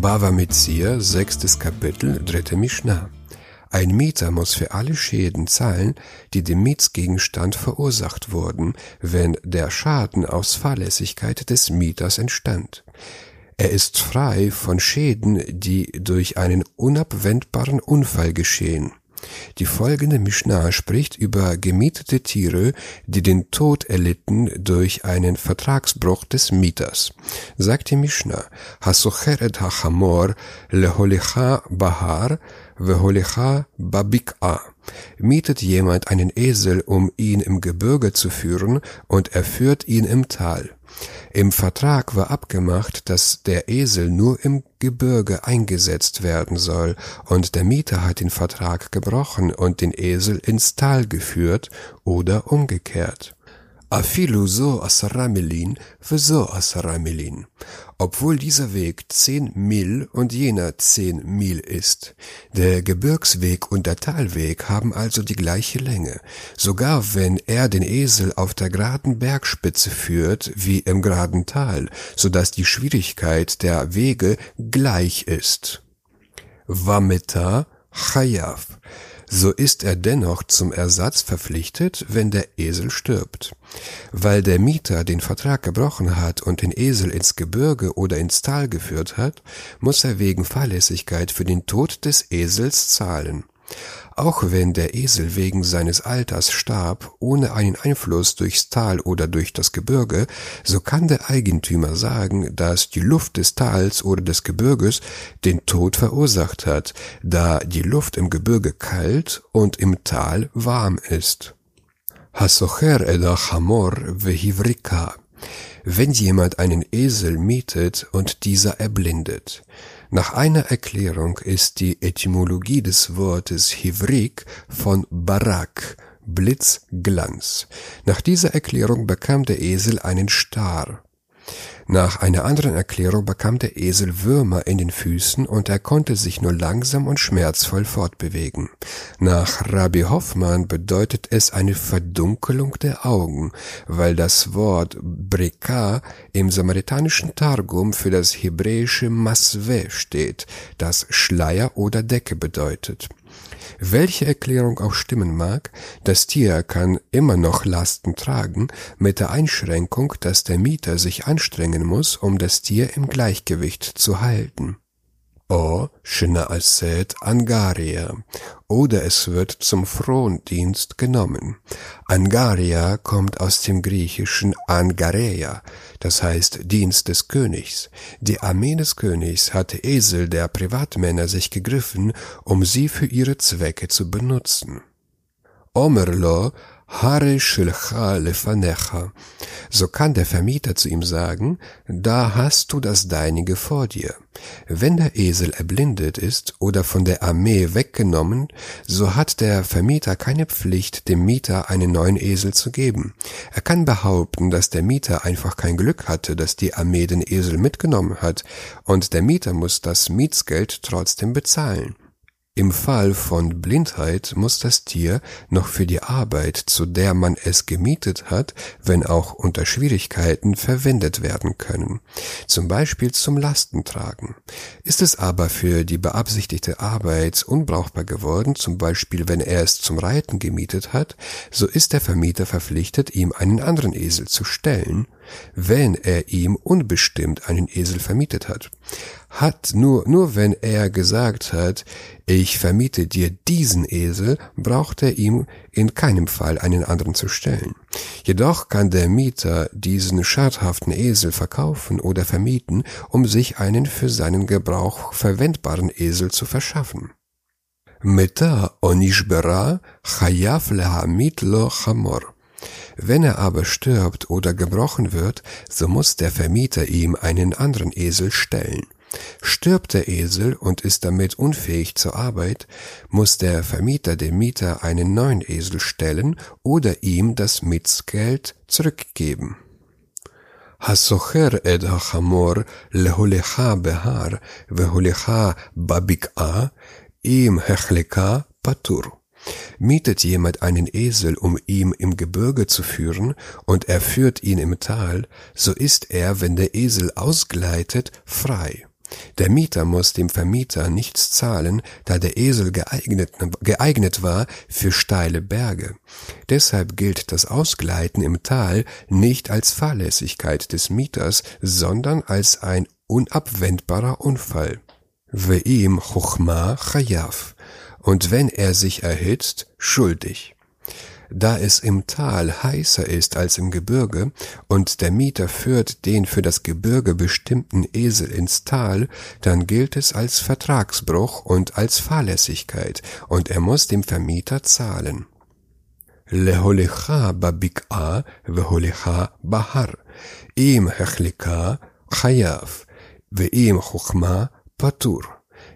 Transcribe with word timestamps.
Bava 0.00 0.32
Metzia, 0.32 0.98
sechstes 0.98 1.60
Kapitel, 1.60 2.20
dritte 2.24 2.56
Mishnah. 2.56 3.10
Ein 3.70 3.96
Mieter 3.96 4.32
muss 4.32 4.52
für 4.52 4.72
alle 4.72 4.96
Schäden 4.96 5.46
zahlen, 5.46 5.94
die 6.34 6.42
dem 6.42 6.64
Mietsgegenstand 6.64 7.54
verursacht 7.54 8.32
wurden, 8.32 8.74
wenn 9.00 9.36
der 9.44 9.70
Schaden 9.70 10.26
aus 10.26 10.56
Fahrlässigkeit 10.56 11.48
des 11.48 11.70
Mieters 11.70 12.18
entstand. 12.18 12.82
Er 13.56 13.70
ist 13.70 13.98
frei 13.98 14.50
von 14.50 14.80
Schäden, 14.80 15.40
die 15.46 15.92
durch 15.92 16.38
einen 16.38 16.64
unabwendbaren 16.74 17.78
Unfall 17.78 18.32
geschehen. 18.32 18.92
Die 19.58 19.66
folgende 19.66 20.18
Mishnah 20.18 20.72
spricht 20.72 21.16
über 21.16 21.56
gemietete 21.56 22.20
Tiere, 22.20 22.72
die 23.06 23.22
den 23.22 23.50
Tod 23.50 23.84
erlitten 23.84 24.50
durch 24.58 25.04
einen 25.04 25.36
Vertragsbruch 25.36 26.24
des 26.24 26.52
Mieters. 26.52 27.12
Sagt 27.56 27.90
die 27.90 27.96
Mishnah, 27.96 28.44
Hasocher 28.80 29.40
et 29.40 29.60
hachamor 29.60 30.34
leholicha 30.70 31.62
bahar 31.70 32.38
veholicha 32.78 33.66
babik'a. 33.78 34.60
Mietet 35.18 35.62
jemand 35.62 36.08
einen 36.08 36.30
Esel, 36.34 36.80
um 36.80 37.10
ihn 37.16 37.40
im 37.40 37.60
Gebirge 37.60 38.12
zu 38.12 38.30
führen, 38.30 38.80
und 39.06 39.34
er 39.34 39.44
führt 39.44 39.86
ihn 39.88 40.04
im 40.04 40.28
Tal. 40.28 40.73
Im 41.32 41.52
Vertrag 41.52 42.14
war 42.14 42.30
abgemacht, 42.30 43.08
dass 43.08 43.42
der 43.42 43.68
Esel 43.68 44.10
nur 44.10 44.44
im 44.44 44.62
Gebirge 44.78 45.44
eingesetzt 45.44 46.22
werden 46.22 46.56
soll, 46.56 46.96
und 47.24 47.54
der 47.54 47.64
Mieter 47.64 48.04
hat 48.04 48.20
den 48.20 48.30
Vertrag 48.30 48.92
gebrochen 48.92 49.52
und 49.52 49.80
den 49.80 49.92
Esel 49.94 50.38
ins 50.38 50.76
Tal 50.76 51.06
geführt 51.06 51.70
oder 52.04 52.52
umgekehrt. 52.52 53.34
Afilu 53.94 54.48
so 54.48 54.82
asaramelin 54.82 55.78
für 56.00 56.18
so 56.18 56.50
asaramelin, 56.50 57.46
obwohl 57.96 58.36
dieser 58.36 58.74
Weg 58.74 59.04
zehn 59.08 59.52
Mil 59.54 60.08
und 60.10 60.32
jener 60.32 60.76
zehn 60.78 61.24
Mil 61.24 61.60
ist. 61.60 62.16
Der 62.52 62.82
Gebirgsweg 62.82 63.70
und 63.70 63.86
der 63.86 63.94
Talweg 63.94 64.68
haben 64.68 64.92
also 64.92 65.22
die 65.22 65.36
gleiche 65.36 65.78
Länge, 65.78 66.20
sogar 66.56 67.14
wenn 67.14 67.38
er 67.46 67.68
den 67.68 67.84
Esel 67.84 68.32
auf 68.34 68.52
der 68.52 68.68
geraden 68.68 69.20
Bergspitze 69.20 69.90
führt 69.90 70.50
wie 70.56 70.80
im 70.80 71.00
geraden 71.00 71.46
Tal, 71.46 71.88
so 72.16 72.28
dass 72.28 72.50
die 72.50 72.64
Schwierigkeit 72.64 73.62
der 73.62 73.94
Wege 73.94 74.38
gleich 74.58 75.28
ist. 75.28 75.84
Vameta 76.66 77.68
Chayav 77.92 78.66
so 79.28 79.50
ist 79.50 79.84
er 79.84 79.96
dennoch 79.96 80.42
zum 80.42 80.72
Ersatz 80.72 81.22
verpflichtet, 81.22 82.06
wenn 82.08 82.30
der 82.30 82.46
Esel 82.56 82.90
stirbt. 82.90 83.54
Weil 84.12 84.42
der 84.42 84.58
Mieter 84.58 85.04
den 85.04 85.20
Vertrag 85.20 85.62
gebrochen 85.62 86.16
hat 86.16 86.42
und 86.42 86.62
den 86.62 86.72
Esel 86.74 87.10
ins 87.10 87.36
Gebirge 87.36 87.94
oder 87.96 88.18
ins 88.18 88.42
Tal 88.42 88.68
geführt 88.68 89.16
hat, 89.16 89.42
muss 89.80 90.04
er 90.04 90.18
wegen 90.18 90.44
Fahrlässigkeit 90.44 91.30
für 91.30 91.44
den 91.44 91.66
Tod 91.66 92.04
des 92.04 92.30
Esels 92.30 92.88
zahlen. 92.88 93.44
Auch 94.16 94.44
wenn 94.44 94.72
der 94.72 94.94
Esel 94.94 95.34
wegen 95.34 95.64
seines 95.64 96.00
Alters 96.00 96.52
starb, 96.52 97.14
ohne 97.18 97.52
einen 97.52 97.74
Einfluss 97.74 98.36
durchs 98.36 98.68
Tal 98.68 99.00
oder 99.00 99.26
durch 99.26 99.52
das 99.52 99.72
Gebirge, 99.72 100.26
so 100.62 100.80
kann 100.80 101.08
der 101.08 101.28
Eigentümer 101.30 101.96
sagen, 101.96 102.54
dass 102.54 102.90
die 102.90 103.00
Luft 103.00 103.36
des 103.38 103.56
Tals 103.56 104.04
oder 104.04 104.22
des 104.22 104.44
Gebirges 104.44 105.00
den 105.44 105.66
Tod 105.66 105.96
verursacht 105.96 106.66
hat, 106.66 106.94
da 107.22 107.58
die 107.58 107.82
Luft 107.82 108.16
im 108.16 108.30
Gebirge 108.30 108.72
kalt 108.72 109.42
und 109.50 109.78
im 109.78 110.04
Tal 110.04 110.48
warm 110.54 110.98
ist. 111.08 111.54
Hasocher 112.32 113.06
eda 113.08 113.36
chamor 113.36 113.94
vehivrika 114.06 115.14
wenn 115.84 116.12
jemand 116.12 116.58
einen 116.58 116.84
Esel 116.92 117.38
mietet 117.38 118.06
und 118.12 118.44
dieser 118.44 118.80
erblindet. 118.80 119.62
Nach 120.10 120.32
einer 120.32 120.70
Erklärung 120.70 121.38
ist 121.38 121.80
die 121.80 122.00
Etymologie 122.02 122.82
des 122.82 123.16
Wortes 123.16 123.70
Hivrik 123.70 124.44
von 124.68 125.06
Barak, 125.10 125.96
Blitzglanz. 126.26 127.66
Nach 128.04 128.20
dieser 128.20 128.54
Erklärung 128.54 129.06
bekam 129.06 129.44
der 129.44 129.60
Esel 129.60 129.98
einen 129.98 130.28
Star. 130.28 131.02
Nach 131.86 132.20
einer 132.20 132.44
anderen 132.44 132.74
Erklärung 132.74 133.26
bekam 133.26 133.58
der 133.58 133.76
Esel 133.76 134.22
Würmer 134.22 134.66
in 134.66 134.78
den 134.78 134.90
Füßen 134.90 135.44
und 135.46 135.68
er 135.68 135.78
konnte 135.78 136.16
sich 136.16 136.40
nur 136.40 136.52
langsam 136.52 137.06
und 137.06 137.20
schmerzvoll 137.20 137.84
fortbewegen. 137.84 138.70
Nach 139.18 139.70
Rabbi 139.70 140.02
Hoffmann 140.02 140.66
bedeutet 140.66 141.28
es 141.30 141.52
eine 141.52 141.74
Verdunkelung 141.74 142.72
der 142.80 143.04
Augen, 143.04 143.52
weil 143.86 144.16
das 144.16 144.54
Wort 144.54 144.96
Breka 145.02 146.00
im 146.32 146.50
samaritanischen 146.50 147.34
Targum 147.34 147.92
für 147.92 148.10
das 148.10 148.32
hebräische 148.32 149.10
Maswe 149.10 149.90
steht, 149.90 150.46
das 150.78 151.06
Schleier 151.10 151.72
oder 151.74 152.02
Decke 152.02 152.34
bedeutet. 152.34 153.08
Welche 153.78 154.26
Erklärung 154.26 154.78
auch 154.78 154.94
stimmen 154.94 155.36
mag, 155.36 155.70
das 156.04 156.26
Tier 156.26 156.62
kann 156.62 157.00
immer 157.10 157.36
noch 157.36 157.64
Lasten 157.64 158.14
tragen, 158.14 158.68
mit 158.98 159.20
der 159.20 159.30
Einschränkung, 159.30 160.14
dass 160.20 160.44
der 160.44 160.58
Mieter 160.58 160.98
sich 160.98 161.26
anstrengen 161.26 161.84
muss, 161.84 162.16
um 162.16 162.38
das 162.38 162.62
Tier 162.62 162.96
im 162.96 163.08
Gleichgewicht 163.08 163.84
zu 163.84 164.20
halten 164.20 164.76
o 165.54 165.88
Schnaaset 166.02 167.14
Angaria 167.20 168.12
oder 168.66 169.04
es 169.04 169.28
wird 169.28 169.52
zum 169.52 169.86
Frondienst 169.86 170.98
genommen. 170.98 171.56
Angaria 172.06 172.96
kommt 172.96 173.40
aus 173.40 173.62
dem 173.62 173.80
griechischen 173.80 174.54
Angareia, 174.66 175.62
das 176.00 176.24
heißt 176.24 176.60
Dienst 176.64 177.06
des 177.06 177.28
Königs. 177.28 177.88
Die 178.20 178.40
Armee 178.40 178.74
des 178.74 178.96
Königs 178.96 179.54
hatte 179.54 179.78
Esel 179.78 180.28
der 180.28 180.48
Privatmänner 180.48 181.28
sich 181.28 181.50
gegriffen, 181.50 182.12
um 182.42 182.64
sie 182.64 182.88
für 182.88 183.06
ihre 183.06 183.38
Zwecke 183.38 183.86
zu 183.86 184.10
benutzen. 184.10 184.80
Omerlo 185.72 186.52
Hare 186.86 187.40
shilcha 187.40 188.16
lefanecha. 188.16 189.12
So 189.70 189.88
kann 189.88 190.14
der 190.14 190.26
Vermieter 190.26 190.74
zu 190.74 190.88
ihm 190.88 191.02
sagen, 191.02 191.58
da 191.88 192.34
hast 192.34 192.72
du 192.72 192.80
das 192.80 193.08
Deinige 193.08 193.56
vor 193.56 193.88
dir. 193.88 194.14
Wenn 194.68 194.96
der 194.96 195.16
Esel 195.16 195.50
erblindet 195.50 196.18
ist 196.18 196.54
oder 196.58 196.84
von 196.84 197.04
der 197.04 197.22
Armee 197.22 197.74
weggenommen, 197.74 198.48
so 198.86 199.14
hat 199.14 199.40
der 199.40 199.64
Vermieter 199.64 200.16
keine 200.16 200.46
Pflicht, 200.46 201.08
dem 201.08 201.24
Mieter 201.24 201.70
einen 201.70 201.92
neuen 201.92 202.16
Esel 202.16 202.52
zu 202.52 202.70
geben. 202.70 203.14
Er 203.52 203.62
kann 203.62 203.84
behaupten, 203.84 204.50
dass 204.50 204.70
der 204.70 204.82
Mieter 204.82 205.24
einfach 205.24 205.56
kein 205.56 205.76
Glück 205.76 206.08
hatte, 206.08 206.36
dass 206.36 206.56
die 206.56 206.74
Armee 206.74 207.06
den 207.06 207.22
Esel 207.22 207.58
mitgenommen 207.58 208.16
hat, 208.16 208.44
und 208.84 209.12
der 209.14 209.22
Mieter 209.22 209.52
muss 209.52 209.80
das 209.80 210.08
Mietsgeld 210.08 210.82
trotzdem 210.82 211.32
bezahlen. 211.32 211.96
Im 212.56 212.70
Fall 212.70 213.14
von 213.14 213.60
Blindheit 213.60 214.34
muss 214.36 214.60
das 214.60 214.84
Tier 214.84 215.20
noch 215.48 215.66
für 215.66 215.86
die 215.86 216.04
Arbeit, 216.04 216.56
zu 216.56 216.86
der 216.86 217.12
man 217.12 217.36
es 217.42 217.66
gemietet 217.66 218.30
hat, 218.30 218.54
wenn 218.80 219.04
auch 219.04 219.32
unter 219.32 219.66
Schwierigkeiten 219.66 220.54
verwendet 220.54 221.20
werden 221.20 221.58
können, 221.58 221.98
zum 222.46 222.68
Beispiel 222.68 223.10
zum 223.10 223.38
Lastentragen. 223.38 224.36
Ist 224.84 225.02
es 225.02 225.18
aber 225.18 225.48
für 225.48 225.84
die 225.84 225.98
beabsichtigte 225.98 226.78
Arbeit 226.78 227.42
unbrauchbar 227.42 228.04
geworden, 228.04 228.54
zum 228.54 228.78
Beispiel 228.78 229.26
wenn 229.26 229.40
er 229.40 229.64
es 229.64 229.80
zum 229.80 229.98
Reiten 229.98 230.38
gemietet 230.38 230.92
hat, 230.92 231.16
so 231.50 231.66
ist 231.66 231.92
der 231.92 232.00
Vermieter 232.00 232.46
verpflichtet, 232.46 233.16
ihm 233.16 233.32
einen 233.32 233.58
anderen 233.58 233.92
Esel 233.92 234.28
zu 234.28 234.44
stellen, 234.44 235.08
wenn 235.54 235.94
er 235.94 236.28
ihm 236.28 236.56
unbestimmt 236.56 237.48
einen 237.48 237.68
Esel 237.68 238.00
vermietet 238.00 238.48
hat. 238.48 238.70
Hat 239.30 239.72
nur, 239.74 240.08
nur 240.08 240.36
wenn 240.36 240.52
er 240.52 240.90
gesagt 240.90 241.52
hat, 241.52 241.84
ich 242.26 242.58
vermiete 242.58 243.06
dir 243.06 243.30
diesen 243.48 243.84
Esel, 243.84 244.38
braucht 244.56 245.02
er 245.02 245.18
ihm 245.18 245.46
in 245.72 245.94
keinem 245.94 246.26
Fall 246.26 246.58
einen 246.58 246.84
anderen 246.84 247.14
zu 247.14 247.28
stellen. 247.28 247.74
Jedoch 248.24 248.68
kann 248.68 248.90
der 248.90 249.08
Mieter 249.08 249.68
diesen 249.72 250.22
schadhaften 250.24 250.92
Esel 250.92 251.32
verkaufen 251.32 252.00
oder 252.00 252.24
vermieten, 252.24 252.84
um 253.08 253.26
sich 253.26 253.58
einen 253.58 253.86
für 253.86 254.08
seinen 254.08 254.46
Gebrauch 254.46 255.12
verwendbaren 255.12 255.90
Esel 255.94 256.30
zu 256.30 256.46
verschaffen. 256.46 257.10
Meta 258.02 258.76
onishbera 258.82 259.80
chayav 260.02 260.70
lehamit 260.70 261.40
lo 261.40 261.70
chamor. 261.70 262.33
Wenn 262.97 263.23
er 263.23 263.37
aber 263.39 263.65
stirbt 263.65 264.29
oder 264.29 264.53
gebrochen 264.53 265.13
wird, 265.13 265.43
so 265.69 265.87
muss 265.87 266.15
der 266.15 266.31
Vermieter 266.31 266.87
ihm 266.87 267.15
einen 267.15 267.53
anderen 267.53 267.91
Esel 267.93 268.31
stellen. 268.31 268.87
Stirbt 269.41 269.93
der 269.93 270.07
Esel 270.07 270.53
und 270.53 270.81
ist 270.81 271.05
damit 271.05 271.35
unfähig 271.35 271.95
zur 271.95 272.15
Arbeit, 272.15 272.67
muss 273.09 273.37
der 273.37 273.63
Vermieter 273.63 274.15
dem 274.15 274.37
Mieter 274.37 274.83
einen 274.83 275.13
neuen 275.13 275.41
Esel 275.41 275.79
stellen 275.79 276.39
oder 276.61 277.01
ihm 277.01 277.35
das 277.35 277.61
Mietsgeld 277.61 278.55
zurückgeben. 278.67 279.55
הסוחר 280.81 281.47
את 281.75 281.83
החמור 281.83 282.53
להוליכה 282.93 283.75
בהר 283.75 284.29
והוליכה 284.71 285.51
בבקעה, 285.77 286.65
אם 287.25 287.57
החלקה 287.69 288.37
פטור. 288.61 289.01
Mietet 289.78 290.24
jemand 290.24 290.62
einen 290.62 290.88
Esel, 290.90 291.36
um 291.36 291.58
ihn 291.66 291.92
im 291.92 292.16
Gebirge 292.16 292.66
zu 292.66 292.82
führen, 292.82 293.34
und 293.66 293.88
er 293.88 294.00
führt 294.00 294.42
ihn 294.42 294.58
im 294.58 294.78
Tal, 294.80 295.26
so 295.54 295.72
ist 295.72 296.10
er, 296.10 296.40
wenn 296.40 296.56
der 296.56 296.74
Esel 296.74 297.10
ausgleitet, 297.14 298.12
frei. 298.24 298.86
Der 299.38 299.50
Mieter 299.50 299.84
muss 299.84 300.12
dem 300.12 300.28
Vermieter 300.28 300.88
nichts 300.88 301.30
zahlen, 301.30 301.82
da 302.04 302.18
der 302.18 302.36
Esel 302.36 302.72
geeignet, 302.72 303.32
geeignet 303.60 304.22
war 304.22 304.46
für 304.68 304.92
steile 304.92 305.42
Berge. 305.42 305.96
Deshalb 306.48 306.96
gilt 306.96 307.32
das 307.32 307.46
Ausgleiten 307.46 308.22
im 308.22 308.42
Tal 308.42 308.84
nicht 309.08 309.50
als 309.50 309.72
Fahrlässigkeit 309.72 310.72
des 310.72 310.90
Mieters, 310.90 311.42
sondern 311.60 312.22
als 312.22 312.62
ein 312.62 312.88
unabwendbarer 313.06 314.20
Unfall. 314.20 314.80
Ve'im 315.32 316.00
chochma 316.00 316.76
chayav 316.76 317.54
und 318.04 318.30
wenn 318.30 318.48
er 318.48 318.74
sich 318.74 319.02
erhitzt, 319.02 319.66
schuldig. 319.78 320.54
Da 321.30 321.58
es 321.58 321.80
im 321.80 322.06
Tal 322.06 322.62
heißer 322.62 323.08
ist 323.08 323.36
als 323.36 323.58
im 323.58 323.70
Gebirge 323.70 324.30
und 324.68 325.00
der 325.00 325.10
Mieter 325.10 325.48
führt 325.48 326.04
den 326.04 326.26
für 326.26 326.42
das 326.42 326.62
Gebirge 326.62 327.14
bestimmten 327.14 327.84
Esel 327.92 328.30
ins 328.30 328.64
Tal, 328.64 329.08
dann 329.40 329.66
gilt 329.66 329.96
es 329.96 330.12
als 330.12 330.38
Vertragsbruch 330.38 331.44
und 331.44 331.76
als 331.76 331.98
Fahrlässigkeit 331.98 333.02
und 333.26 333.50
er 333.50 333.60
muss 333.60 333.88
dem 333.88 334.04
Vermieter 334.04 334.62
zahlen. 334.62 335.26
Leholecha 336.28 337.30
babik'a 337.30 338.24
veholecha 338.46 339.32
bahar. 339.42 339.98
Im 340.54 340.88
hechlika 340.88 341.80
chayav. 342.10 342.86
Ve'im 343.30 343.80
chuchma 343.80 344.50
patur 344.78 345.24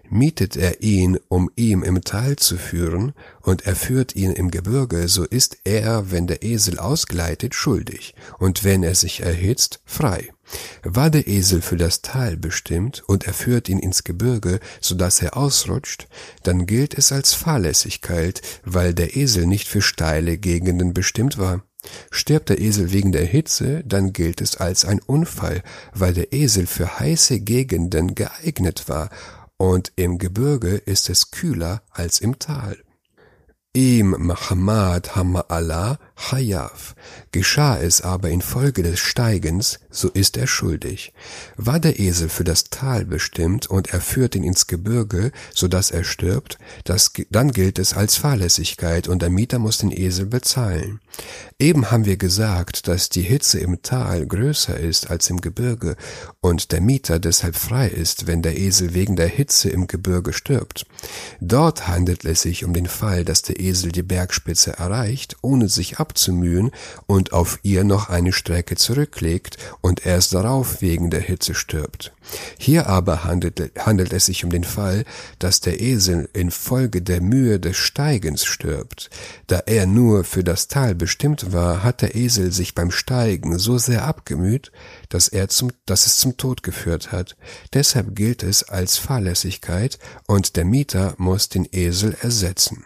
mietet 0.09 0.55
er 0.55 0.81
ihn, 0.81 1.19
um 1.27 1.49
ihm 1.55 1.83
im 1.83 2.01
Tal 2.03 2.35
zu 2.35 2.57
führen, 2.57 3.13
und 3.41 3.65
er 3.65 3.75
führt 3.75 4.15
ihn 4.15 4.31
im 4.31 4.51
Gebirge, 4.51 5.07
so 5.07 5.23
ist 5.23 5.57
er, 5.63 6.11
wenn 6.11 6.27
der 6.27 6.43
Esel 6.43 6.79
ausgleitet, 6.79 7.55
schuldig, 7.55 8.15
und 8.37 8.63
wenn 8.63 8.83
er 8.83 8.95
sich 8.95 9.21
erhitzt, 9.21 9.81
frei. 9.85 10.31
War 10.83 11.09
der 11.09 11.27
Esel 11.27 11.61
für 11.61 11.77
das 11.77 12.01
Tal 12.01 12.37
bestimmt, 12.37 13.03
und 13.07 13.25
er 13.25 13.33
führt 13.33 13.69
ihn 13.69 13.79
ins 13.79 14.03
Gebirge, 14.03 14.59
so 14.81 14.95
dass 14.95 15.21
er 15.21 15.37
ausrutscht, 15.37 16.07
dann 16.43 16.65
gilt 16.65 16.97
es 16.97 17.11
als 17.11 17.33
Fahrlässigkeit, 17.33 18.41
weil 18.63 18.93
der 18.93 19.15
Esel 19.15 19.45
nicht 19.45 19.67
für 19.67 19.81
steile 19.81 20.37
Gegenden 20.37 20.93
bestimmt 20.93 21.37
war. 21.37 21.63
Stirbt 22.11 22.49
der 22.49 22.59
Esel 22.59 22.91
wegen 22.91 23.13
der 23.13 23.25
Hitze, 23.25 23.83
dann 23.85 24.11
gilt 24.11 24.41
es 24.41 24.57
als 24.57 24.83
ein 24.83 24.99
Unfall, 24.99 25.63
weil 25.93 26.13
der 26.13 26.33
Esel 26.33 26.67
für 26.67 26.99
heiße 26.99 27.39
Gegenden 27.39 28.15
geeignet 28.15 28.89
war 28.89 29.09
und 29.59 29.91
im 29.97 30.17
Gebirge 30.17 30.75
ist 30.75 31.09
es 31.09 31.31
kühler 31.31 31.83
als 31.91 32.21
im 32.21 32.39
Tal. 32.39 32.77
Im 33.73 34.15
Mahamad 34.17 35.15
Hama'Allah 35.15 35.99
Hayav. 36.19 36.95
Geschah 37.31 37.77
es 37.77 38.01
aber 38.01 38.29
infolge 38.29 38.83
des 38.83 38.99
Steigens, 38.99 39.79
so 39.89 40.09
ist 40.09 40.35
er 40.35 40.47
schuldig. 40.47 41.13
War 41.57 41.79
der 41.79 41.99
Esel 41.99 42.29
für 42.29 42.43
das 42.43 42.65
Tal 42.65 43.05
bestimmt 43.05 43.67
und 43.67 43.93
er 43.93 44.01
führt 44.01 44.35
ihn 44.35 44.43
ins 44.43 44.67
Gebirge, 44.67 45.31
so 45.53 45.67
dass 45.67 45.91
er 45.91 46.03
stirbt, 46.03 46.57
das, 46.83 47.11
dann 47.29 47.51
gilt 47.51 47.79
es 47.79 47.93
als 47.93 48.17
Fahrlässigkeit 48.17 49.07
und 49.07 49.21
der 49.21 49.29
Mieter 49.29 49.59
muss 49.59 49.77
den 49.77 49.91
Esel 49.91 50.25
bezahlen. 50.25 50.99
Eben 51.59 51.91
haben 51.91 52.05
wir 52.05 52.17
gesagt, 52.17 52.87
dass 52.87 53.09
die 53.09 53.21
Hitze 53.21 53.59
im 53.59 53.81
Tal 53.81 54.25
größer 54.25 54.79
ist 54.79 55.09
als 55.09 55.29
im 55.29 55.41
Gebirge 55.41 55.95
und 56.41 56.71
der 56.71 56.81
Mieter 56.81 57.19
deshalb 57.19 57.55
frei 57.55 57.87
ist, 57.89 58.27
wenn 58.27 58.41
der 58.41 58.57
Esel 58.57 58.93
wegen 58.93 59.15
der 59.15 59.27
Hitze 59.27 59.69
im 59.69 59.87
Gebirge 59.87 60.33
stirbt. 60.33 60.85
Dort 61.41 61.87
handelt 61.87 62.25
es 62.25 62.43
sich 62.43 62.63
um 62.63 62.73
den 62.73 62.87
Fall, 62.87 63.25
dass 63.25 63.41
der 63.41 63.59
Esel 63.59 63.91
die 63.91 64.03
Bergspitze 64.03 64.77
erreicht, 64.77 65.35
ohne 65.41 65.67
sich 65.69 65.99
abzumühen 66.09 66.71
und 67.05 67.33
auf 67.33 67.59
ihr 67.61 67.83
noch 67.83 68.09
eine 68.09 68.33
Strecke 68.33 68.75
zurücklegt 68.75 69.57
und 69.81 70.05
erst 70.05 70.33
darauf 70.33 70.81
wegen 70.81 71.11
der 71.11 71.21
Hitze 71.21 71.53
stirbt. 71.53 72.11
Hier 72.57 72.87
aber 72.87 73.23
handelt, 73.23 73.71
handelt 73.77 74.13
es 74.13 74.25
sich 74.25 74.43
um 74.43 74.49
den 74.49 74.63
Fall, 74.63 75.05
dass 75.39 75.61
der 75.61 75.79
Esel 75.79 76.29
infolge 76.33 77.01
der 77.01 77.21
Mühe 77.21 77.59
des 77.59 77.77
Steigens 77.77 78.45
stirbt. 78.45 79.09
Da 79.47 79.59
er 79.65 79.85
nur 79.85 80.23
für 80.23 80.43
das 80.43 80.67
Tal 80.67 80.95
bestimmt 80.95 81.53
war, 81.53 81.83
hat 81.83 82.01
der 82.01 82.15
Esel 82.15 82.51
sich 82.51 82.75
beim 82.75 82.91
Steigen 82.91 83.57
so 83.57 83.77
sehr 83.77 84.05
abgemüht, 84.05 84.71
dass 85.09 85.27
er 85.27 85.49
zum, 85.49 85.71
dass 85.85 86.05
es 86.05 86.17
zum 86.17 86.37
Tod 86.37 86.63
geführt 86.63 87.11
hat. 87.11 87.35
Deshalb 87.73 88.15
gilt 88.15 88.43
es 88.43 88.63
als 88.63 88.97
Fahrlässigkeit 88.97 89.99
und 90.27 90.55
der 90.55 90.65
Mieter 90.65 91.13
muss 91.17 91.49
den 91.49 91.67
Esel 91.71 92.15
ersetzen. 92.21 92.85